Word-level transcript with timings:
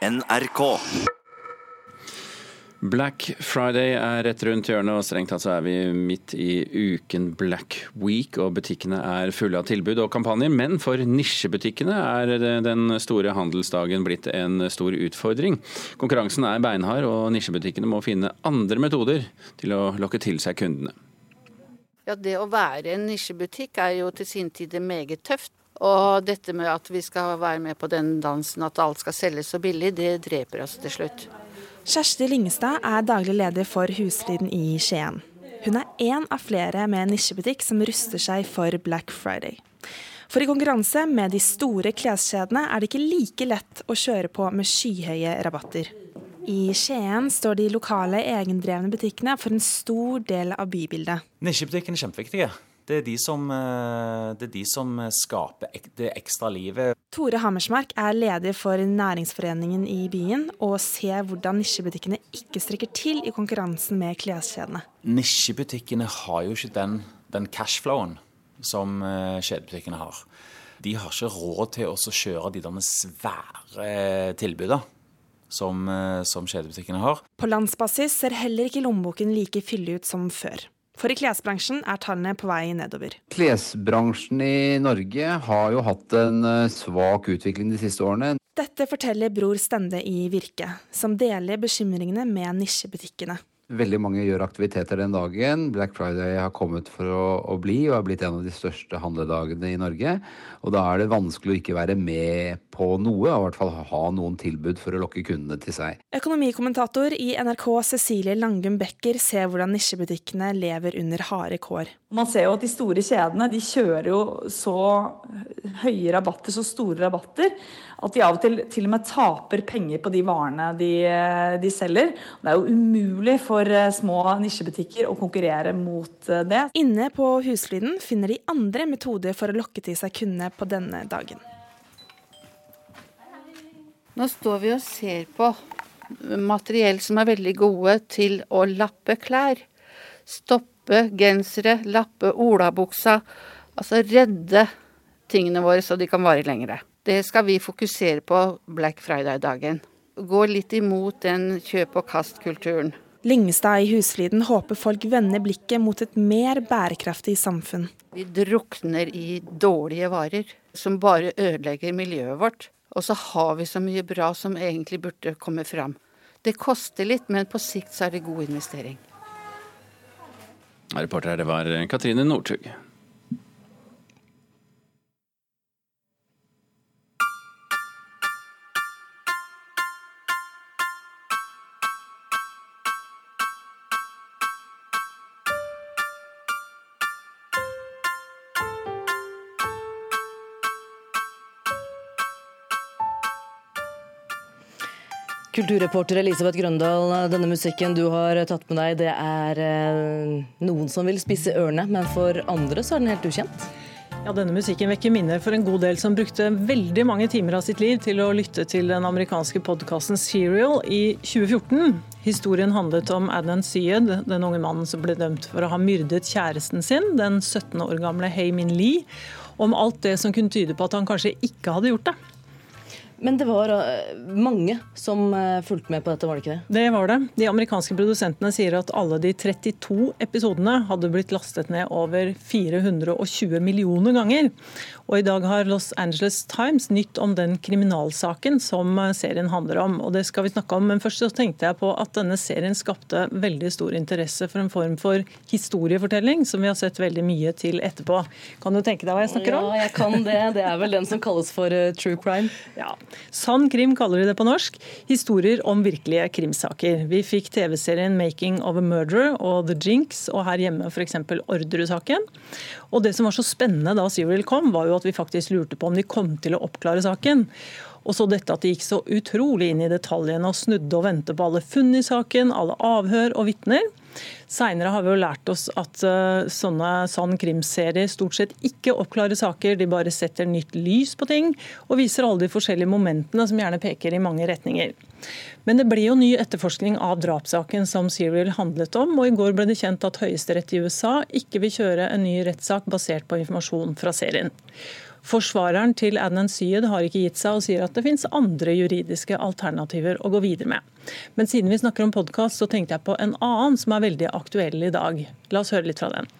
NRK. 0.00 0.60
Black 2.80 3.26
Friday 3.44 3.90
er 3.92 4.22
rett 4.24 4.44
rundt 4.48 4.70
hjørnet, 4.70 4.96
og 4.96 5.04
strengt 5.04 5.28
tatt 5.28 5.42
så 5.44 5.50
er 5.58 5.66
vi 5.66 5.74
midt 5.92 6.32
i 6.40 6.62
uken 6.64 7.26
Black 7.36 7.76
Week. 8.00 8.38
og 8.40 8.54
Butikkene 8.56 8.96
er 8.96 9.34
fulle 9.36 9.60
av 9.60 9.68
tilbud 9.68 10.00
og 10.00 10.08
kampanjer, 10.14 10.48
men 10.48 10.80
for 10.80 10.96
nisjebutikkene 10.96 11.92
er 11.92 12.32
den 12.64 12.96
store 12.96 13.36
handelsdagen 13.36 14.08
blitt 14.08 14.30
en 14.32 14.64
stor 14.72 14.96
utfordring. 14.96 15.60
Konkurransen 16.00 16.48
er 16.48 16.64
beinhard, 16.64 17.04
og 17.04 17.28
nisjebutikkene 17.36 17.92
må 17.92 18.00
finne 18.00 18.32
andre 18.40 18.80
metoder 18.80 19.28
til 19.60 19.76
å 19.76 19.90
lokke 20.00 20.22
til 20.24 20.40
seg 20.40 20.56
kundene. 20.64 20.96
Ja, 22.08 22.16
Det 22.16 22.38
å 22.40 22.48
være 22.48 22.96
en 22.96 23.04
nisjebutikk 23.04 23.76
er 23.84 23.98
jo 24.00 24.08
til 24.16 24.26
sin 24.26 24.48
tid 24.48 24.80
meget 24.80 25.20
tøft. 25.28 25.52
Og 25.80 26.24
dette 26.26 26.52
med 26.52 26.68
at 26.68 26.90
vi 26.92 27.00
skal 27.02 27.38
være 27.40 27.62
med 27.64 27.78
på 27.80 27.88
den 27.88 28.18
dansen 28.20 28.66
at 28.66 28.78
alt 28.82 29.00
skal 29.00 29.16
selges 29.16 29.52
så 29.54 29.60
billig, 29.62 29.94
det 29.96 30.18
dreper 30.26 30.66
oss 30.66 30.76
til 30.82 30.92
slutt. 30.92 31.24
Kjersti 31.88 32.28
Lingestad 32.28 32.84
er 32.84 33.06
daglig 33.08 33.38
leder 33.38 33.64
for 33.64 33.88
Husfliden 33.96 34.50
i 34.52 34.76
Skien. 34.78 35.22
Hun 35.64 35.76
er 35.80 35.88
én 36.00 36.26
av 36.32 36.44
flere 36.44 36.86
med 36.88 37.06
en 37.06 37.14
nisjebutikk 37.14 37.64
som 37.64 37.80
ruster 37.84 38.20
seg 38.20 38.46
for 38.48 38.76
Black 38.84 39.12
Friday. 39.12 39.58
For 40.30 40.44
i 40.44 40.46
konkurranse 40.46 41.06
med 41.10 41.32
de 41.34 41.40
store 41.42 41.90
kleskjedene 41.96 42.68
er 42.68 42.80
det 42.80 42.90
ikke 42.90 43.02
like 43.02 43.48
lett 43.48 43.82
å 43.90 43.96
kjøre 43.98 44.30
på 44.30 44.46
med 44.54 44.68
skyhøye 44.68 45.34
rabatter. 45.42 45.90
I 46.48 46.72
Skien 46.76 47.28
står 47.32 47.58
de 47.58 47.68
lokale 47.72 48.22
egendrevne 48.30 48.92
butikkene 48.92 49.36
for 49.40 49.56
en 49.56 49.64
stor 49.64 50.22
del 50.28 50.54
av 50.56 50.70
bybildet. 50.72 51.26
Nisjebutikkene 51.44 51.98
er 51.98 52.04
kjempeviktige. 52.04 52.50
Det 52.90 52.96
er, 52.98 53.04
de 53.06 53.14
som, 53.22 53.44
eh, 53.54 54.32
det 54.34 54.48
er 54.48 54.52
de 54.56 54.64
som 54.66 54.96
skaper 55.14 55.70
det 55.94 56.08
ekstra 56.18 56.48
livet. 56.50 56.98
Tore 57.14 57.38
Hammersmark 57.38 57.92
er 57.94 58.16
leder 58.16 58.56
for 58.56 58.82
næringsforeningen 58.82 59.84
i 59.86 60.08
byen, 60.10 60.48
og 60.58 60.80
ser 60.82 61.22
hvordan 61.22 61.60
nisjebutikkene 61.60 62.18
ikke 62.34 62.62
strekker 62.62 62.90
til 62.90 63.22
i 63.22 63.30
konkurransen 63.30 64.00
med 64.00 64.18
kleskjedene. 64.18 64.82
Nisjebutikkene 65.06 66.08
har 66.10 66.48
jo 66.48 66.56
ikke 66.56 66.72
den, 66.74 66.96
den 67.30 67.46
cashflowen 67.46 68.16
som 68.60 68.98
eh, 69.06 69.38
kjedebutikkene 69.38 70.00
har. 70.00 70.24
De 70.82 70.96
har 70.98 71.14
ikke 71.14 71.30
råd 71.30 71.72
til 71.76 71.92
å 71.92 71.94
kjøre 71.94 72.52
de 72.56 72.64
derne 72.64 72.82
svære 72.82 74.34
tilbudene. 74.40 74.82
Som, 75.50 75.88
eh, 75.90 76.22
som 76.22 76.46
kjedebutikkene 76.46 77.00
har. 77.02 77.24
På 77.34 77.48
landsbasis 77.50 78.14
ser 78.22 78.36
heller 78.38 78.68
ikke 78.70 78.84
lommeboken 78.84 79.32
like 79.34 79.58
fyldig 79.66 79.96
ut 79.98 80.06
som 80.06 80.28
før. 80.30 80.62
For 80.98 81.12
i 81.12 81.16
klesbransjen 81.16 81.84
er 81.88 82.00
tallene 82.02 82.34
på 82.38 82.48
vei 82.50 82.72
nedover. 82.76 83.14
Klesbransjen 83.32 84.42
i 84.44 84.78
Norge 84.82 85.36
har 85.46 85.76
jo 85.76 85.84
hatt 85.86 86.16
en 86.18 86.44
eh, 86.44 86.72
svak 86.72 87.30
utvikling 87.32 87.70
de 87.72 87.80
siste 87.80 88.04
årene. 88.04 88.34
Dette 88.58 88.84
forteller 88.90 89.30
Bror 89.32 89.56
Stende 89.62 90.02
i 90.04 90.26
Virke, 90.32 90.66
som 90.92 91.14
deler 91.16 91.60
bekymringene 91.62 92.26
med 92.28 92.58
nisjebutikkene. 92.58 93.38
Veldig 93.70 94.00
mange 94.02 94.24
gjør 94.26 94.42
aktiviteter 94.42 94.98
den 94.98 95.12
dagen. 95.14 95.68
Black 95.70 95.92
Friday 95.94 96.34
har 96.40 96.50
kommet 96.50 96.88
for 96.90 97.06
å, 97.06 97.26
å, 97.52 97.54
bli 97.62 97.84
og 97.86 98.00
er 98.00 98.06
blitt 98.08 98.24
en 98.26 98.40
av 98.40 98.46
de 98.46 98.50
største 98.50 98.98
handledagene 98.98 99.70
i 99.70 99.78
Norge. 99.78 100.16
Og 100.66 100.74
da 100.74 100.82
er 100.90 101.04
det 101.04 101.12
vanskelig 101.12 101.52
å 101.52 101.58
ikke 101.60 101.76
være 101.76 101.94
med 101.94 102.64
på 102.74 102.96
noe, 102.98 103.28
og 103.30 103.30
i 103.30 103.44
hvert 103.44 103.58
fall 103.60 103.70
ha 103.92 104.02
noen 104.16 104.34
tilbud 104.40 104.80
for 104.82 104.96
å 104.96 105.02
lokke 105.04 105.22
kundene 105.26 105.60
til 105.62 105.76
seg. 105.76 106.00
Økonomikommentator 106.18 107.14
i 107.14 107.36
NRK 107.38 107.66
Cecilie 107.92 108.34
Langum 108.38 108.80
Becker 108.80 109.20
ser 109.22 109.46
hvordan 109.46 109.70
nisjebutikkene 109.76 110.50
lever 110.58 110.98
under 110.98 111.22
harde 111.30 111.60
kår. 111.62 111.94
Man 112.10 112.26
ser 112.26 112.48
jo 112.48 112.56
at 112.56 112.64
de 112.64 112.72
store 112.72 113.04
kjedene 113.06 113.46
de 113.52 113.62
kjører 113.62 114.10
jo 114.10 114.20
så 114.50 114.74
høye 115.84 116.10
rabatter, 116.16 116.50
så 116.50 116.66
store 116.66 117.04
rabatter, 117.04 117.54
at 118.00 118.14
de 118.16 118.22
av 118.24 118.36
og 118.36 118.40
til 118.42 118.58
til 118.72 118.86
og 118.88 118.94
med 118.94 119.04
taper 119.06 119.62
penger 119.68 120.00
på 120.02 120.12
de 120.12 120.22
varene 120.24 120.70
de, 120.78 120.92
de 121.60 121.72
selger. 121.72 122.14
Det 122.40 122.52
er 122.52 122.56
jo 122.56 122.72
umulig 122.72 123.36
for 123.44 123.68
eh, 123.68 123.92
små 123.92 124.22
nisjebutikker 124.40 125.08
å 125.10 125.16
konkurrere 125.20 125.74
mot 125.76 126.30
eh, 126.30 126.44
det. 126.48 126.62
Inne 126.80 127.10
på 127.14 127.28
Huslyden 127.44 127.98
finner 128.02 128.32
de 128.32 128.40
andre 128.50 128.88
metoder 128.88 129.36
for 129.36 129.52
å 129.52 129.58
lokke 129.60 129.84
til 129.84 129.98
seg 129.98 130.14
kundene 130.16 130.48
på 130.54 130.68
denne 130.70 131.04
dagen. 131.10 131.42
Nå 134.16 134.26
står 134.28 134.58
vi 134.64 134.74
og 134.74 134.82
ser 134.84 135.28
på 135.36 135.52
materiell 136.40 136.98
som 137.04 137.20
er 137.20 137.30
veldig 137.30 137.54
gode 137.56 138.00
til 138.10 138.40
å 138.48 138.64
lappe 138.68 139.16
klær. 139.20 139.60
Stoppe 140.26 141.06
gensere, 141.16 141.78
lappe 141.86 142.32
olabuksa. 142.32 143.20
Altså 143.78 144.02
redde 144.02 144.66
tingene 145.30 145.62
våre 145.64 145.84
så 145.84 145.96
de 145.96 146.08
kan 146.10 146.24
vare 146.26 146.44
lengre. 146.48 146.80
Det 147.02 147.22
skal 147.24 147.44
vi 147.44 147.60
fokusere 147.60 148.20
på 148.20 148.58
Black 148.66 149.00
Friday-dagen. 149.00 149.80
Gå 150.16 150.40
litt 150.46 150.74
imot 150.76 151.22
den 151.24 151.54
kjøp 151.64 151.96
og 151.96 152.10
kast-kulturen. 152.10 152.92
Lingestad 153.24 153.84
i 153.84 153.88
Husfliden 153.94 154.42
håper 154.48 154.76
folk 154.76 155.06
vender 155.08 155.40
blikket 155.40 155.80
mot 155.80 156.02
et 156.04 156.16
mer 156.16 156.60
bærekraftig 156.64 157.38
samfunn. 157.40 157.88
Vi 158.16 158.24
drukner 158.24 159.08
i 159.16 159.40
dårlige 159.40 160.10
varer 160.12 160.52
som 160.76 160.98
bare 161.00 161.32
ødelegger 161.36 161.96
miljøet 161.96 162.40
vårt. 162.40 162.68
Og 162.96 163.04
så 163.06 163.14
har 163.14 163.54
vi 163.56 163.68
så 163.70 163.80
mye 163.80 164.02
bra 164.04 164.32
som 164.34 164.56
egentlig 164.58 165.00
burde 165.00 165.34
komme 165.40 165.64
fram. 165.64 165.96
Det 166.42 166.56
koster 166.58 167.06
litt, 167.06 167.28
men 167.28 167.48
på 167.48 167.60
sikt 167.60 167.94
så 167.94 168.08
er 168.08 168.16
det 168.16 168.24
god 168.26 168.48
investering. 168.48 168.98
Reporter 170.96 171.32
her, 171.32 171.40
det 171.40 171.48
var 171.48 171.68
Katrine 171.88 172.24
Northug. 172.26 172.66
Kulturreporter 195.50 196.20
Elisabeth 196.20 196.54
Grøndal, 196.60 197.10
denne 197.32 197.48
musikken 197.50 197.94
du 197.96 198.04
har 198.12 198.38
tatt 198.46 198.62
med 198.70 198.78
deg, 198.78 199.00
det 199.00 199.08
er 199.10 199.58
eh, 199.58 200.34
noen 200.62 200.86
som 200.92 201.08
vil 201.10 201.18
spisse 201.18 201.50
ørene, 201.58 201.88
men 201.90 202.06
for 202.14 202.38
andre 202.52 202.84
så 202.86 202.94
er 202.94 203.02
den 203.02 203.10
helt 203.10 203.26
ukjent? 203.26 203.64
Ja, 204.20 204.34
Denne 204.36 204.54
musikken 204.54 204.92
vekker 204.92 205.10
minner 205.10 205.42
for 205.42 205.56
en 205.56 205.64
god 205.66 205.82
del 205.82 205.98
som 205.98 206.14
brukte 206.14 206.52
veldig 206.54 207.02
mange 207.08 207.26
timer 207.32 207.56
av 207.58 207.64
sitt 207.66 207.82
liv 207.82 207.98
til 208.04 208.22
å 208.22 208.28
lytte 208.36 208.62
til 208.68 208.92
den 208.92 209.06
amerikanske 209.08 209.62
podkasten 209.66 210.20
Serial 210.20 210.84
i 210.86 211.16
2014. 211.24 211.98
Historien 212.22 212.70
handlet 212.76 213.10
om 213.16 213.26
Adnan 213.32 213.66
Syed, 213.66 214.12
den 214.30 214.46
unge 214.46 214.60
mannen 214.62 214.86
som 214.86 215.02
ble 215.02 215.18
dømt 215.18 215.50
for 215.50 215.66
å 215.66 215.72
ha 215.72 215.80
myrdet 215.82 216.30
kjæresten 216.30 216.84
sin, 216.84 217.16
den 217.18 217.40
17 217.42 217.80
år 217.82 217.98
gamle 218.04 218.30
Hey 218.30 218.54
Min 218.54 218.70
Lee, 218.76 219.02
om 219.58 219.74
alt 219.74 219.98
det 220.06 220.14
som 220.22 220.36
kunne 220.36 220.52
tyde 220.52 220.78
på 220.78 220.86
at 220.86 220.94
han 220.94 221.10
kanskje 221.10 221.34
ikke 221.42 221.74
hadde 221.80 221.96
gjort 221.96 222.12
det. 222.12 222.20
Men 223.22 223.36
det 223.36 223.44
var 223.44 223.68
eh, 223.68 224.16
mange 224.16 224.78
som 224.94 225.34
eh, 225.34 225.60
fulgte 225.62 225.92
med 225.92 226.04
på 226.04 226.10
dette, 226.10 226.26
var 226.26 226.38
det 226.38 226.40
ikke 226.40 226.54
det? 226.54 226.76
Det 226.80 226.84
var 226.94 227.10
det. 227.10 227.18
De 227.36 227.48
amerikanske 227.50 227.96
produsentene 227.98 228.48
sier 228.54 228.78
at 228.78 228.92
alle 228.96 229.18
de 229.20 229.34
32 229.36 230.14
episodene 230.24 230.78
hadde 230.88 231.10
blitt 231.12 231.34
lastet 231.34 231.68
ned 231.68 231.92
over 231.92 232.32
420 232.40 233.60
millioner 233.60 234.16
ganger. 234.16 234.48
Og 235.10 235.18
i 235.18 235.26
dag 235.26 235.44
har 235.44 235.68
Los 235.68 235.90
Angeles 236.00 236.38
Times 236.48 236.88
nytt 236.88 237.20
om 237.20 237.34
den 237.36 237.58
kriminalsaken 237.60 238.56
som 238.64 238.96
eh, 238.98 239.12
serien 239.16 239.52
handler 239.52 239.82
om. 239.84 239.98
Og 240.00 240.14
det 240.16 240.24
skal 240.30 240.48
vi 240.48 240.54
snakke 240.54 240.80
om, 240.80 240.88
men 240.88 241.04
først 241.04 241.20
så 241.26 241.28
tenkte 241.42 241.68
jeg 241.68 241.80
på 241.82 241.92
at 241.92 242.16
denne 242.16 242.40
serien 242.40 242.76
skapte 242.78 243.26
veldig 243.30 243.74
stor 243.76 244.00
interesse 244.00 244.48
for 244.48 244.64
en 244.64 244.72
form 244.72 244.96
for 245.00 245.20
historiefortelling, 245.52 246.46
som 246.48 246.64
vi 246.64 246.72
har 246.72 246.78
sett 246.80 247.02
veldig 247.02 247.26
mye 247.28 247.52
til 247.52 247.84
etterpå. 247.84 248.24
Kan 248.64 248.80
du 248.80 248.80
tenke 248.80 249.04
deg 249.04 249.12
hva 249.12 249.28
jeg 249.28 249.34
snakker 249.36 249.60
om? 249.60 249.68
Ja, 249.74 249.84
jeg 249.84 249.94
kan 250.00 250.18
det. 250.24 250.40
Det 250.56 250.64
er 250.64 250.80
vel 250.80 250.96
den 250.96 251.08
som 251.12 251.20
kalles 251.20 251.52
for 251.52 251.68
true 252.00 252.16
crime. 252.16 252.48
Ja. 252.80 252.94
Sann 253.34 253.68
krim 253.72 253.96
kaller 253.98 254.22
de 254.22 254.30
det 254.30 254.36
på 254.38 254.46
norsk. 254.46 254.78
Historier 255.08 255.62
om 255.68 255.84
virkelige 255.86 256.28
krimsaker. 256.36 257.06
Vi 257.10 257.22
fikk 257.26 257.50
TV-serien 257.54 258.16
'Making 258.18 258.60
of 258.62 258.76
a 258.76 258.84
Murderer' 258.84 259.36
og 259.40 259.66
'The 259.66 259.76
Jinx', 259.76 260.28
og 260.32 260.44
her 260.44 260.58
hjemme 260.58 260.90
f.eks. 260.90 261.16
Orderud-saken. 261.46 262.26
Og 262.92 263.02
det 263.02 263.14
som 263.14 263.28
var 263.28 263.36
så 263.36 263.46
spennende 263.46 263.94
da 263.96 264.08
Serial 264.08 264.42
kom, 264.42 264.72
var 264.72 264.86
jo 264.86 264.96
at 264.96 265.06
vi 265.06 265.16
faktisk 265.16 265.50
lurte 265.54 265.76
på 265.76 265.90
om 265.90 265.94
de 265.94 266.02
kom 266.02 266.36
til 266.38 266.56
å 266.56 266.64
oppklare 266.66 267.02
saken. 267.02 267.46
Og 268.04 268.16
så 268.16 268.26
dette 268.30 268.52
at 268.52 268.62
de 268.64 268.72
gikk 268.72 268.84
så 268.84 269.02
utrolig 269.12 269.70
inn 269.70 269.82
i 269.84 269.90
detaljene 269.92 270.48
og 270.48 270.56
snudde 270.56 270.96
og 270.96 271.04
vendte 271.04 271.36
på 271.36 271.46
alle 271.46 271.60
funn 271.60 271.92
i 271.94 272.04
saken, 272.04 272.52
alle 272.52 272.78
avhør 272.80 273.36
og 273.36 273.50
vitner. 273.50 273.84
Seinere 274.50 274.90
har 274.90 275.04
vi 275.06 275.12
jo 275.12 275.18
lært 275.20 275.50
oss 275.52 275.68
at 275.78 276.02
uh, 276.02 276.48
sånne 276.50 277.06
sann 277.10 277.36
krimserier 277.38 278.10
stort 278.10 278.34
sett 278.38 278.54
ikke 278.66 278.96
oppklarer 278.98 279.38
saker, 279.38 279.76
de 279.78 279.86
bare 279.90 280.10
setter 280.14 280.48
nytt 280.50 280.74
lys 280.74 281.14
på 281.18 281.28
ting 281.30 281.52
og 281.86 282.00
viser 282.00 282.26
alle 282.26 282.44
de 282.44 282.50
forskjellige 282.50 282.90
momentene 282.90 283.46
som 283.46 283.60
gjerne 283.60 283.78
peker 283.82 284.16
i 284.16 284.22
mange 284.22 284.48
retninger. 284.50 284.96
Men 285.68 285.78
det 285.78 285.86
ble 285.90 286.06
jo 286.06 286.16
ny 286.18 286.32
etterforskning 286.40 286.96
av 286.98 287.20
drapssaken 287.22 287.86
som 287.86 288.08
Serial 288.10 288.54
handlet 288.56 288.96
om, 288.98 289.12
og 289.20 289.28
i 289.28 289.36
går 289.36 289.54
ble 289.54 289.68
det 289.70 289.78
kjent 289.82 290.06
at 290.08 290.18
Høyesterett 290.22 290.72
i 290.74 290.80
USA 290.82 291.20
ikke 291.28 291.62
vil 291.62 291.74
kjøre 291.76 292.08
en 292.10 292.24
ny 292.24 292.40
rettssak 292.48 292.88
basert 292.90 293.28
på 293.28 293.38
informasjon 293.42 293.94
fra 294.00 294.14
serien. 294.16 294.50
Forsvareren 295.22 295.92
til 295.94 296.18
Adnan 296.18 296.48
Syed 296.48 296.86
har 296.88 297.04
ikke 297.04 297.22
gitt 297.26 297.38
seg 297.40 297.58
og 297.58 297.64
sier 297.66 297.84
at 297.84 297.94
det 297.96 298.04
finnes 298.06 298.26
andre 298.32 298.74
juridiske 298.74 299.36
alternativer 299.36 300.20
å 300.24 300.32
gå 300.32 300.40
videre 300.44 300.72
med. 300.72 301.14
Men 301.36 301.50
siden 301.50 301.70
vi 301.70 301.78
snakker 301.80 302.06
om 302.06 302.14
podkast, 302.14 302.60
så 302.60 302.68
tenkte 302.70 302.96
jeg 302.96 303.06
på 303.06 303.16
en 303.20 303.36
annen 303.44 303.78
som 303.80 303.96
er 303.96 304.06
veldig 304.06 304.30
aktuell 304.32 304.80
i 304.82 304.92
dag. 304.94 305.24
La 305.52 305.64
oss 305.64 305.74
høre 305.76 305.90
litt 305.90 306.00
fra 306.02 306.12
den. 306.14 306.30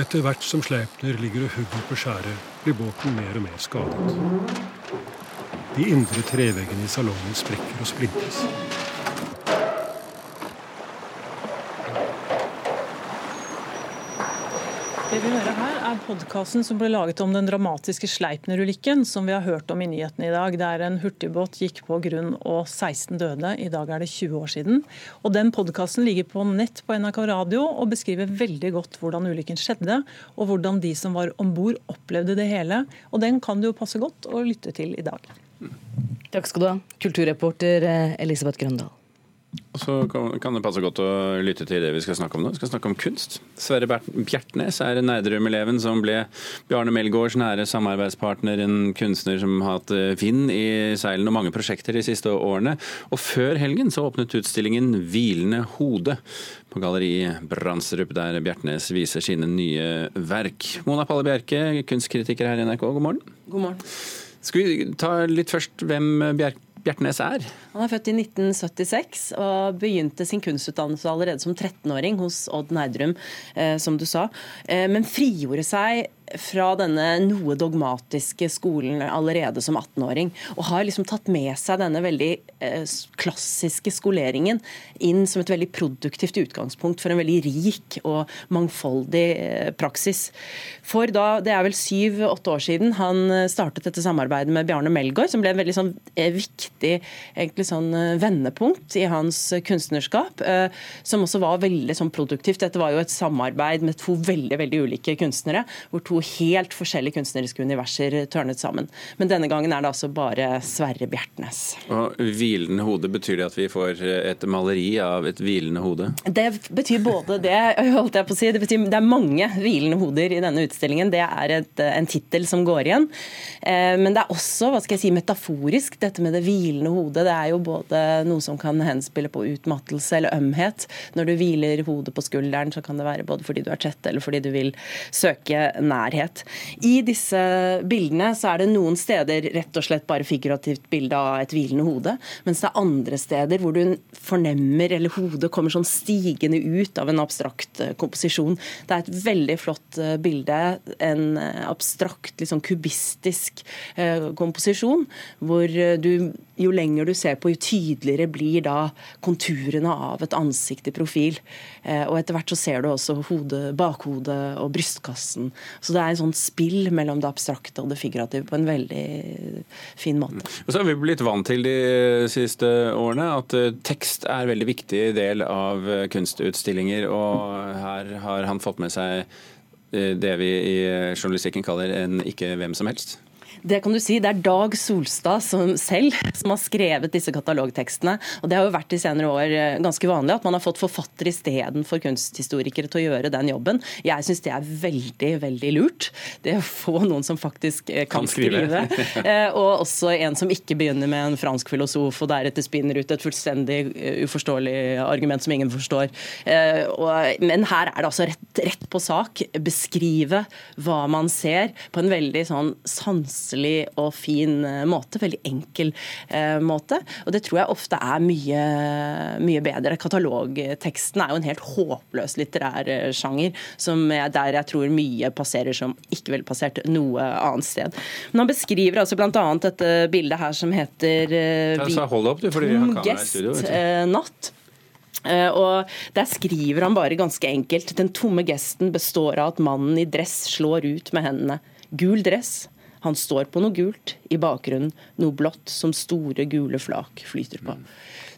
Etter 0.00 0.22
hvert 0.24 0.44
som 0.46 0.62
Sleipner 0.64 1.18
ligger 1.20 1.44
og 1.44 1.56
hugger 1.58 1.86
på 1.90 1.96
skjæret, 1.98 2.44
blir 2.64 2.76
båten 2.78 3.16
mer 3.18 3.36
og 3.36 3.44
mer 3.44 3.58
skadet. 3.60 4.60
De 5.76 5.88
indre 5.92 6.22
treveggene 6.30 6.86
i 6.86 6.90
salongen 6.90 7.36
sprekker 7.36 7.82
og 7.82 7.90
splintes. 7.90 8.40
Det 15.20 15.28
vi 15.28 15.36
hører 15.36 15.56
her 15.58 15.74
er 15.84 15.98
podkasten 16.06 16.62
som 16.64 16.78
ble 16.80 16.86
laget 16.88 17.18
om 17.20 17.34
den 17.34 17.44
dramatiske 17.44 18.08
Sleipner-ulykken 18.08 19.02
som 19.04 19.26
vi 19.28 19.34
har 19.34 19.42
hørt 19.44 19.68
om 19.68 19.82
i 19.84 19.88
nyhetene 19.90 20.30
i 20.30 20.32
dag. 20.32 20.54
Der 20.56 20.84
en 20.86 20.94
hurtigbåt 21.02 21.58
gikk 21.60 21.82
på 21.84 21.98
grunn 22.06 22.30
og 22.38 22.62
16 22.62 23.18
døde. 23.20 23.50
I 23.60 23.66
dag 23.68 23.92
er 23.92 24.00
det 24.00 24.08
20 24.08 24.38
år 24.38 24.48
siden. 24.54 24.80
Og 25.20 25.34
Den 25.36 25.52
podkasten 25.52 26.06
ligger 26.08 26.24
på 26.30 26.46
nett 26.48 26.80
på 26.86 26.96
NRK 26.96 27.20
Radio 27.28 27.66
og 27.68 27.90
beskriver 27.92 28.32
veldig 28.32 28.70
godt 28.78 28.96
hvordan 29.02 29.28
ulykken 29.28 29.60
skjedde, 29.60 29.98
og 30.40 30.48
hvordan 30.48 30.80
de 30.80 30.94
som 30.96 31.12
var 31.18 31.34
om 31.36 31.52
bord 31.52 31.76
opplevde 31.92 32.38
det 32.40 32.48
hele. 32.48 32.86
Og 33.12 33.20
Den 33.20 33.42
kan 33.44 33.60
det 33.60 33.68
jo 33.68 33.76
passe 33.76 34.00
godt 34.00 34.30
å 34.32 34.40
lytte 34.40 34.72
til 34.72 34.96
i 34.96 35.04
dag. 35.04 35.20
Takk 36.32 36.48
skal 36.48 36.64
du 36.64 36.70
ha, 36.70 36.74
kulturreporter 37.04 37.84
eh, 37.84 38.16
Elisabeth 38.24 38.56
Grøndal. 38.56 38.88
Så 39.80 40.04
kan 40.10 40.54
det 40.54 40.62
passe 40.62 40.82
godt 40.82 41.00
å 41.02 41.08
lytte 41.42 41.64
til 41.66 41.82
det 41.82 41.90
vi 41.94 42.02
skal 42.04 42.14
snakke 42.18 42.38
om 42.38 42.44
nå. 42.44 42.52
Vi 42.54 42.60
skal 42.60 42.70
snakke 42.70 42.90
om 42.90 42.94
kunst. 42.98 43.40
Sverre 43.58 43.98
Bjertnæs 44.06 44.78
er 44.84 45.00
Nerdrum-eleven 45.02 45.80
som 45.82 45.98
ble 46.04 46.20
Bjarne 46.70 46.94
Melgaards 46.94 47.34
nære 47.40 47.66
samarbeidspartner. 47.66 48.62
En 48.62 48.92
kunstner 48.98 49.40
som 49.42 49.56
har 49.66 49.80
hatt 49.80 49.90
eh, 49.94 50.14
vind 50.20 50.54
i 50.54 50.94
seilene 51.00 51.32
og 51.32 51.36
mange 51.40 51.54
prosjekter 51.54 51.98
de 51.98 52.04
siste 52.06 52.30
årene. 52.30 52.76
Og 53.10 53.18
før 53.22 53.58
helgen 53.58 53.90
så 53.90 54.06
åpnet 54.06 54.38
utstillingen 54.38 54.92
'Hvilende 55.10 55.64
hode' 55.78 56.18
på 56.70 56.78
Galleri 56.78 57.26
Brandsrup, 57.42 58.14
der 58.14 58.38
Bjertnæs 58.38 58.92
viser 58.94 59.24
sine 59.24 59.50
nye 59.50 60.10
verk. 60.14 60.78
Mona 60.86 61.06
Palle 61.08 61.26
Bjerke, 61.26 61.82
kunstkritiker 61.90 62.46
her 62.46 62.62
i 62.62 62.70
NRK, 62.70 62.86
god 62.86 63.02
morgen. 63.02 63.22
God 63.50 63.66
morgen. 63.66 63.86
Skal 64.40 64.62
vi 64.62 64.90
ta 64.94 65.26
litt 65.26 65.50
først 65.50 65.82
hvem 65.82 66.36
Bjerke 66.38 66.69
Bjertnæs 66.84 67.20
er? 67.20 67.44
Han 67.74 67.84
er 67.84 67.90
født 67.92 68.08
i 68.08 68.14
1976 68.22 69.24
og 69.36 69.80
begynte 69.82 70.24
sin 70.28 70.40
kunstutdannelse 70.44 71.10
allerede 71.10 71.42
som 71.42 71.52
13-åring 71.52 72.16
hos 72.20 72.46
Odd 72.56 72.72
Nerdrum, 72.74 73.12
eh, 73.54 73.76
som 73.82 73.98
du 74.00 74.06
sa. 74.08 74.28
Eh, 74.64 74.86
men 74.88 75.04
frigjorde 75.04 75.66
seg 75.66 76.08
fra 76.38 76.72
denne 76.78 77.06
noe 77.24 77.56
dogmatiske 77.58 78.48
skolen 78.52 79.02
allerede 79.02 79.62
som 79.64 79.78
18-åring. 79.80 80.30
Og 80.56 80.66
har 80.70 80.84
liksom 80.86 81.06
tatt 81.08 81.30
med 81.32 81.52
seg 81.58 81.80
denne 81.82 82.02
veldig 82.04 82.30
eh, 82.62 82.84
klassiske 83.20 83.92
skoleringen 83.94 84.60
inn 85.02 85.24
som 85.30 85.42
et 85.42 85.50
veldig 85.50 85.70
produktivt 85.74 86.38
utgangspunkt 86.40 87.02
for 87.02 87.12
en 87.12 87.20
veldig 87.20 87.38
rik 87.46 87.98
og 88.04 88.30
mangfoldig 88.54 89.24
eh, 89.32 89.70
praksis. 89.80 90.28
For 90.86 91.10
da, 91.10 91.40
det 91.44 91.54
er 91.54 91.66
vel 91.66 91.76
syv-åtte 91.76 92.54
år 92.54 92.64
siden 92.68 92.94
han 93.00 93.22
startet 93.50 93.88
dette 93.88 94.04
samarbeidet 94.04 94.54
med 94.54 94.68
Bjarne 94.68 94.92
Melgaard, 94.92 95.32
som 95.32 95.42
ble 95.42 95.54
en 95.54 95.60
veldig 95.60 95.76
sånn 95.76 95.92
eh, 96.14 96.30
viktig 96.34 96.94
egentlig 97.34 97.66
sånn 97.66 97.90
vendepunkt 98.20 98.94
i 98.98 99.06
hans 99.10 99.38
kunstnerskap, 99.66 100.42
som 101.06 101.24
også 101.24 101.40
var 101.42 101.60
veldig 101.62 101.94
sånn 101.96 102.10
produktivt. 102.14 102.60
Dette 102.62 102.80
var 102.80 102.92
jo 102.94 103.00
et 103.02 103.12
samarbeid 103.12 103.84
med 103.86 103.98
to 104.00 104.14
veldig, 104.14 104.58
veldig 104.60 104.82
ulike 104.86 105.16
kunstnere, 105.20 105.64
hvor 105.90 106.02
to 106.06 106.19
helt 106.24 106.74
forskjellige 106.76 107.18
kunstneriske 107.18 107.62
universer 107.62 108.16
tørnet 108.30 108.60
sammen. 108.62 108.88
Men 109.20 109.30
denne 109.30 109.48
gangen 109.50 109.72
er 109.72 109.82
det 109.82 109.90
altså 109.92 110.10
bare 110.12 110.60
Sverre 110.64 111.08
Bjertnæs. 111.10 111.60
Og 111.92 112.18
hvilende 112.38 112.84
hode, 112.86 113.10
betyr 113.10 113.40
det 113.40 113.48
at 113.48 113.58
vi 113.58 113.68
får 113.70 114.02
et 114.32 114.44
maleri 114.50 114.92
av 115.02 115.26
et 115.28 115.40
hvilende 115.42 115.82
hode? 115.84 116.10
Det 116.26 116.46
betyr 116.70 117.02
både 117.04 117.40
det, 117.42 117.58
holdt 117.96 118.18
jeg 118.18 118.28
på 118.28 118.36
å 118.36 118.40
si. 118.40 118.50
Det, 118.54 118.62
betyr, 118.62 118.86
det 118.90 118.98
er 118.98 119.06
mange 119.06 119.48
hvilende 119.56 119.98
hoder 120.00 120.36
i 120.36 120.42
denne 120.42 120.66
utstillingen. 120.68 121.12
Det 121.12 121.22
er 121.24 121.56
et, 121.60 121.84
en 121.84 122.10
tittel 122.10 122.46
som 122.50 122.64
går 122.66 122.90
igjen. 122.90 123.08
Eh, 123.62 123.96
men 124.00 124.14
det 124.14 124.24
er 124.24 124.34
også 124.34 124.70
hva 124.72 124.82
skal 124.82 124.96
jeg 124.96 125.04
si, 125.04 125.14
metaforisk, 125.14 125.98
dette 126.02 126.24
med 126.24 126.36
det 126.36 126.44
hvilende 126.46 126.92
hodet. 126.94 127.26
Det 127.28 127.34
er 127.34 127.52
jo 127.52 127.60
både 127.70 128.04
noe 128.28 128.44
som 128.44 128.58
kan 128.60 128.80
henspille 128.84 129.32
på 129.32 129.46
utmattelse 129.54 130.20
eller 130.20 130.36
ømhet. 130.36 130.86
Når 131.18 131.30
du 131.30 131.34
hviler 131.40 131.84
hodet 131.86 132.14
på 132.16 132.24
skulderen, 132.24 132.72
så 132.74 132.82
kan 132.84 133.00
det 133.00 133.08
være 133.08 133.26
både 133.28 133.46
fordi 133.46 133.64
du 133.66 133.72
er 133.72 133.80
trett 133.80 134.06
eller 134.06 134.24
fordi 134.24 134.42
du 134.44 134.50
vil 134.54 134.72
søke 135.14 135.70
nær 135.80 136.09
nærhet. 136.10 136.44
I 136.82 137.00
disse 137.06 137.40
bildene 137.88 138.32
så 138.38 138.52
er 138.52 138.62
det 138.62 138.70
noen 138.72 138.98
steder 138.98 139.50
rett 139.54 139.76
og 139.76 139.86
slett 139.86 140.06
bare 140.10 140.26
figurativt 140.26 140.88
bilde 140.90 141.16
av 141.16 141.40
et 141.42 141.54
hvilende 141.54 141.86
hode, 141.86 142.16
mens 142.46 142.62
det 142.62 142.70
er 142.70 142.80
andre 142.80 143.18
steder 143.20 143.62
hvor 143.62 143.76
du 143.76 143.96
fornemmer 144.16 144.92
eller 144.96 145.12
hodet 145.14 145.50
kommer 145.52 145.72
sånn 145.72 145.86
stigende 145.88 146.58
ut 146.58 146.98
av 147.00 147.10
en 147.10 147.22
abstrakt 147.22 147.80
eh, 147.82 147.94
komposisjon. 148.00 148.58
Det 148.86 148.96
er 148.96 149.04
et 149.04 149.24
veldig 149.24 149.56
flott 149.60 150.00
eh, 150.00 150.16
bilde, 150.22 150.60
en 150.98 151.24
eh, 151.40 151.64
abstrakt, 151.70 152.40
sånn 152.40 152.62
kubistisk 152.64 153.60
komposisjon, 154.38 155.02
hvor 155.44 155.70
du 156.00 156.32
jo 156.60 156.70
lenger 156.74 157.08
du 157.08 157.12
ser 157.16 157.36
på, 157.40 157.52
jo 157.52 157.60
tydeligere 157.60 158.26
blir 158.32 158.64
da 158.64 158.90
konturene 159.24 159.92
av 159.92 160.24
et 160.24 160.34
ansikt 160.36 160.88
i 160.88 160.94
profil. 160.94 161.38
Og 161.84 162.16
etter 162.18 162.36
hvert 162.36 162.52
så 162.52 162.58
ser 162.58 162.82
du 162.82 162.90
også 162.90 163.18
hodet, 163.28 163.62
bakhodet 163.78 164.38
og 164.60 164.72
brystkassen. 164.74 165.50
Så 165.80 165.94
det 165.96 165.99
er 166.02 166.14
en 166.14 166.20
sånn 166.20 166.34
spill 166.36 166.90
mellom 166.94 167.20
det 167.22 167.28
abstrakte 167.30 167.82
og 167.82 167.90
det 167.92 167.98
figurative 168.00 168.46
på 168.48 168.58
en 168.58 168.66
veldig 168.68 169.04
fin 170.00 170.18
måte. 170.20 170.44
Og 170.66 170.72
så 170.72 170.80
har 170.80 170.88
vi 170.88 170.96
blitt 170.98 171.24
vant 171.24 171.46
til 171.46 171.64
de 171.66 171.76
siste 172.32 172.68
årene 172.96 173.30
at 173.36 173.56
eh, 173.56 173.72
tekst 173.86 174.26
er 174.26 174.44
en 174.44 174.52
veldig 174.52 174.68
viktig 174.70 175.04
del 175.16 175.44
av 175.46 175.88
eh, 175.88 176.06
kunstutstillinger, 176.12 177.08
og 177.10 177.80
her 177.80 178.14
har 178.24 178.48
han 178.50 178.62
fått 178.62 178.82
med 178.82 178.94
seg 178.94 179.24
eh, 179.24 180.14
det 180.18 180.36
vi 180.40 180.52
i 180.74 180.76
journalistikken 181.14 181.66
kaller 181.66 181.94
en 182.02 182.20
ikke 182.26 182.54
hvem 182.60 182.76
som 182.78 182.90
helst. 182.90 183.18
Det 183.62 183.80
kan 183.84 183.92
du 183.92 184.00
si. 184.00 184.18
Det 184.22 184.30
er 184.30 184.40
Dag 184.44 184.74
Solstad 184.78 185.42
som 185.44 185.74
selv 185.80 186.16
som 186.36 186.52
har 186.52 186.60
skrevet 186.60 187.12
disse 187.12 187.32
katalogtekstene. 187.34 188.16
Og 188.40 188.50
Det 188.50 188.56
har 188.56 188.66
jo 188.66 188.74
vært 188.74 188.94
i 188.96 189.00
senere 189.00 189.30
år 189.30 189.54
eh, 189.54 189.78
ganske 189.82 190.08
vanlig 190.08 190.36
at 190.38 190.46
man 190.46 190.56
har 190.56 190.64
fått 190.64 190.80
forfattere 190.80 191.32
istedenfor 191.32 192.02
kunsthistorikere 192.04 192.90
til 192.90 193.02
å 193.02 193.04
gjøre 193.04 193.32
den 193.32 193.52
jobben. 193.52 193.80
Jeg 194.06 194.26
syns 194.26 194.42
det 194.46 194.54
er 194.54 194.64
veldig, 194.84 195.32
veldig 195.44 195.72
lurt. 195.76 196.10
Det 196.44 196.56
å 196.58 196.64
få 196.64 197.02
noen 197.04 197.26
som 197.26 197.38
faktisk 197.40 197.92
eh, 197.92 198.06
kan, 198.06 198.24
kan 198.24 198.32
skrive. 198.32 198.64
skrive. 198.66 199.08
Eh, 199.30 199.52
og 199.54 199.82
også 199.82 200.10
en 200.14 200.34
som 200.38 200.50
ikke 200.50 200.74
begynner 200.78 201.08
med 201.10 201.32
en 201.32 201.36
fransk 201.38 201.68
filosof 201.70 202.22
og 202.24 202.30
deretter 202.30 202.64
spinner 202.64 202.96
ut 202.98 203.10
et 203.12 203.22
fullstendig 203.22 203.78
uforståelig 204.24 204.74
argument 205.02 205.44
som 205.44 205.52
ingen 205.54 205.70
forstår. 205.70 206.08
Men 206.46 207.66
her 207.68 207.90
er 207.90 207.98
det 207.98 208.08
altså 208.08 208.26
rett, 208.30 208.62
rett 208.64 208.86
på 208.90 209.00
sak. 209.02 209.42
Beskrive 209.60 210.42
hva 210.80 211.00
man 211.12 211.28
ser 211.32 211.74
på 211.92 212.02
en 212.02 212.10
veldig 212.12 212.44
sånn 212.48 212.72
sans 212.88 213.36
passelig 213.50 213.88
og 213.98 214.12
fin 214.14 214.64
eh, 214.64 214.84
måte. 214.88 215.20
Veldig 215.22 215.40
enkel 215.48 215.92
eh, 216.28 216.58
måte. 216.62 217.00
Og 217.26 217.34
det 217.34 217.42
tror 217.46 217.62
jeg 217.62 217.74
ofte 217.74 217.98
er 218.00 218.22
mye, 218.22 218.62
mye 219.42 219.64
bedre. 219.64 219.98
Katalogteksten 220.00 221.24
er 221.24 221.34
jo 221.34 221.40
en 221.40 221.48
helt 221.50 221.66
håpløs 221.72 222.38
litterær 222.40 223.10
sjanger 223.16 223.30
sjanger, 223.30 224.14
jeg, 224.16 224.32
der 224.34 224.58
jeg 224.58 224.68
tror 224.70 224.94
mye 224.94 225.30
passerer 225.34 225.76
som 225.76 225.94
ikke 226.10 226.34
ville 226.34 226.46
passert 226.46 226.80
noe 226.90 227.22
annet 227.22 227.66
sted. 227.66 227.98
Men 228.32 228.44
han 228.44 228.50
beskriver 228.50 229.02
altså 229.02 229.18
bl.a. 229.18 229.44
dette 229.62 229.90
bildet 230.12 230.40
her 230.40 230.56
som 230.56 230.72
heter 230.74 231.34
uh, 231.80 232.06
Hold 232.10 232.32
opp, 232.32 232.42
du, 232.42 232.50
fordi 232.54 232.74
studio. 233.24 233.54
Uh, 233.54 234.06
natt. 234.10 234.52
Uh, 235.20 235.50
og 235.52 235.90
Der 236.16 236.28
skriver 236.28 236.86
han 236.86 236.96
bare 236.96 237.18
ganske 237.18 237.46
enkelt 237.46 237.92
den 237.98 238.08
tomme 238.16 238.44
gesten 238.46 238.92
består 238.94 239.40
av 239.40 239.54
at 239.54 239.62
mannen 239.64 239.98
i 240.00 240.08
dress 240.08 240.46
slår 240.56 240.86
ut 240.88 241.12
med 241.16 241.26
hendene. 241.26 241.60
Gul 241.90 242.22
dress, 242.24 242.68
han 243.04 243.16
står 243.16 243.50
på 243.52 243.62
noe 243.62 243.74
gult, 243.74 244.16
i 244.30 244.38
bakgrunnen 244.40 244.92
noe 245.20 245.34
blått 245.36 245.70
som 245.70 245.94
store, 245.96 246.46
gule 246.50 246.80
flak 246.82 247.24
flyter 247.26 247.62
på. 247.64 247.76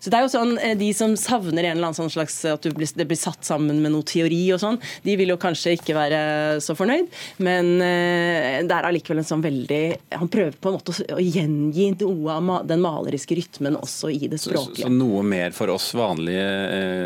Så 0.02 0.11
det 0.11 0.19
er 0.19 0.25
jo 0.25 0.33
sånn, 0.33 0.57
eh, 0.59 0.75
De 0.78 0.88
som 0.97 1.14
savner 1.19 1.62
en 1.62 1.76
eller 1.76 1.90
annen 1.92 1.99
sånn 1.99 2.11
slags 2.11 2.40
at 2.50 2.66
det 2.66 3.07
blir 3.07 3.19
satt 3.19 3.47
sammen 3.47 3.78
med 3.83 3.95
noe 3.95 4.02
teori 4.02 4.40
og 4.54 4.59
sånn, 4.62 4.81
de 5.07 5.14
vil 5.19 5.31
jo 5.31 5.38
kanskje 5.38 5.76
ikke 5.76 5.95
være 5.95 6.23
så 6.64 6.75
fornøyd. 6.78 7.07
Men 7.47 7.76
eh, 7.78 8.59
det 8.66 8.75
er 8.75 8.88
allikevel 8.88 9.23
en 9.23 9.28
sånn 9.28 9.45
veldig 9.45 9.83
Han 10.19 10.31
prøver 10.33 10.59
på 10.59 10.73
en 10.73 10.78
måte 10.78 10.97
å 11.14 11.23
gjengi 11.23 11.92
noe 12.02 12.35
av 12.35 12.66
den 12.66 12.83
maleriske 12.83 13.38
rytmen 13.38 13.78
også 13.78 14.11
i 14.11 14.26
det 14.26 14.42
språklige. 14.42 14.83
Så, 14.83 14.90
så 14.90 14.95
noe 14.97 15.23
mer 15.23 15.54
for 15.54 15.71
oss 15.71 15.92
vanlige 15.95 16.50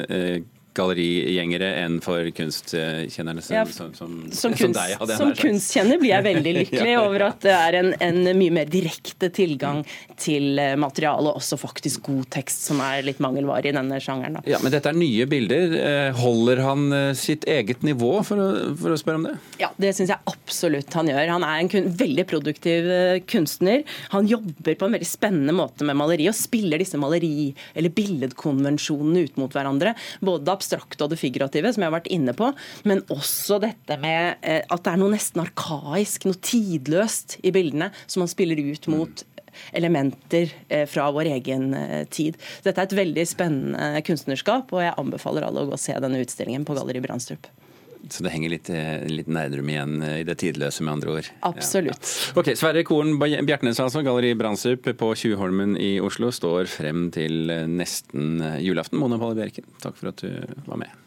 eh, 0.08 0.38
gallerigjengere 0.76 1.70
enn 1.82 1.98
for 2.04 2.28
kunstkjennerne 2.36 3.42
som, 3.44 3.56
Ja, 3.56 3.64
som, 3.70 3.92
som, 3.96 4.14
Som, 4.32 4.54
som 4.58 4.74
deg. 4.76 4.94
hadde 5.00 5.16
som 5.18 5.32
kunstkjenner 5.36 6.00
blir 6.02 6.12
jeg 6.14 6.26
veldig 6.28 6.54
lykkelig 6.60 6.92
Ja. 6.94 7.02
over 7.06 7.26
at 7.30 7.40
det 7.46 7.54
er 7.56 7.78
en, 7.80 7.92
en 8.04 8.20
mye 8.38 8.54
mer 8.60 8.70
direkte 8.70 9.30
tilgang 9.34 9.82
til 10.20 10.56
materialet, 10.80 11.28
og 11.32 11.40
også 11.40 11.58
faktisk 11.60 12.06
god 12.08 12.28
tekst, 12.32 12.62
som 12.68 12.80
er 12.84 13.02
litt 13.06 13.18
mangelvare 13.22 13.68
i 13.70 13.74
denne 13.76 13.98
sjangeren. 14.00 14.38
Da. 14.38 14.44
Ja, 14.48 14.60
men 14.62 14.72
dette 14.72 14.88
er 14.92 14.96
nye 14.96 15.26
bilder. 15.28 15.74
Eh, 15.76 16.16
Holder 16.16 16.62
han 16.64 16.86
eh, 16.96 17.10
sitt 17.18 17.44
eget 17.50 17.82
nivå, 17.86 18.12
for 18.26 18.40
å, 18.40 18.46
for 18.80 18.94
å 18.94 18.98
spørre 19.00 19.20
om 19.20 19.26
det? 19.28 19.34
Ja, 19.60 19.68
det 19.80 19.92
syns 19.96 20.12
jeg 20.14 20.22
absolutt 20.32 20.92
han 20.96 21.10
gjør. 21.10 21.32
Han 21.34 21.44
er 21.46 21.60
en 21.64 21.70
kun, 21.72 21.90
veldig 22.00 22.24
produktiv 22.30 22.88
eh, 22.92 23.18
kunstner. 23.28 23.84
Han 24.14 24.28
jobber 24.30 24.78
på 24.80 24.88
en 24.88 24.96
veldig 24.96 25.08
spennende 25.10 25.54
måte 25.56 25.84
med 25.88 25.98
maleri, 26.00 26.28
og 26.30 26.36
spiller 26.38 26.80
disse 26.82 26.98
maleri- 27.00 27.52
eller 27.76 27.92
billedkonvensjonene 27.96 29.26
ut 29.28 29.36
mot 29.40 29.52
hverandre. 29.56 29.94
Både 30.24 30.52
abstrakte 30.66 31.06
og 31.06 31.12
det 31.12 31.20
figurative, 31.20 31.72
som 31.72 31.84
jeg 31.84 31.90
har 31.90 31.96
vært 31.98 32.12
inne 32.12 32.34
på, 32.36 32.50
men 32.88 33.04
også 33.12 33.60
dette 33.62 33.98
med 34.02 34.42
eh, 34.42 34.62
at 34.66 34.82
det 34.82 34.92
er 34.92 35.00
noe 35.00 35.14
nesten 35.14 35.44
arkaisk, 35.44 36.26
noe 36.26 36.38
tidløst 36.42 37.38
i 37.46 37.54
bildene, 37.54 37.92
som 38.06 38.24
man 38.24 38.32
spiller 38.32 38.58
ut 38.58 38.90
mot 38.92 39.24
elementer 39.76 40.50
eh, 40.68 40.84
fra 40.90 41.08
vår 41.14 41.30
egen 41.36 41.70
eh, 41.74 42.02
tid. 42.12 42.36
Dette 42.64 42.82
er 42.82 42.88
et 42.90 42.98
veldig 42.98 43.26
spennende 43.28 44.02
kunstnerskap, 44.06 44.74
og 44.74 44.84
jeg 44.84 44.96
anbefaler 44.98 45.46
alle 45.46 45.64
å 45.64 45.70
gå 45.70 45.78
og 45.78 45.80
se 45.82 45.96
denne 46.02 46.20
utstillingen 46.24 46.66
på 46.66 46.76
Galleri 46.76 47.04
Brandstrup. 47.04 47.48
Så 48.10 48.24
det 48.24 48.32
henger 48.34 48.52
litt, 48.52 48.70
eh, 48.70 49.06
litt 49.10 49.30
Nerdrum 49.30 49.70
igjen 49.72 49.96
eh, 50.02 50.20
i 50.20 50.26
det 50.26 50.38
tidløse, 50.42 50.84
med 50.86 50.96
andre 50.96 51.16
ord. 51.18 51.30
Absolutt. 51.48 52.12
Ok, 52.38 52.52
Sverre 52.58 52.84
Koren 52.86 53.16
Bjertnæs, 53.18 53.80
altså, 53.82 54.04
Galleri 54.06 54.34
Brandsup 54.38 54.86
på 54.98 55.10
Tjuvholmen 55.18 55.76
i 55.80 55.96
Oslo, 56.04 56.30
står 56.34 56.70
frem 56.70 57.08
til 57.14 57.50
eh, 57.52 57.66
nesten 57.70 58.38
julaften. 58.62 59.00
Mona 59.02 59.18
Palle 59.22 59.40
Bjerken, 59.40 59.66
takk 59.82 59.98
for 59.98 60.12
at 60.12 60.22
du 60.22 60.62
var 60.68 60.82
med. 60.84 61.05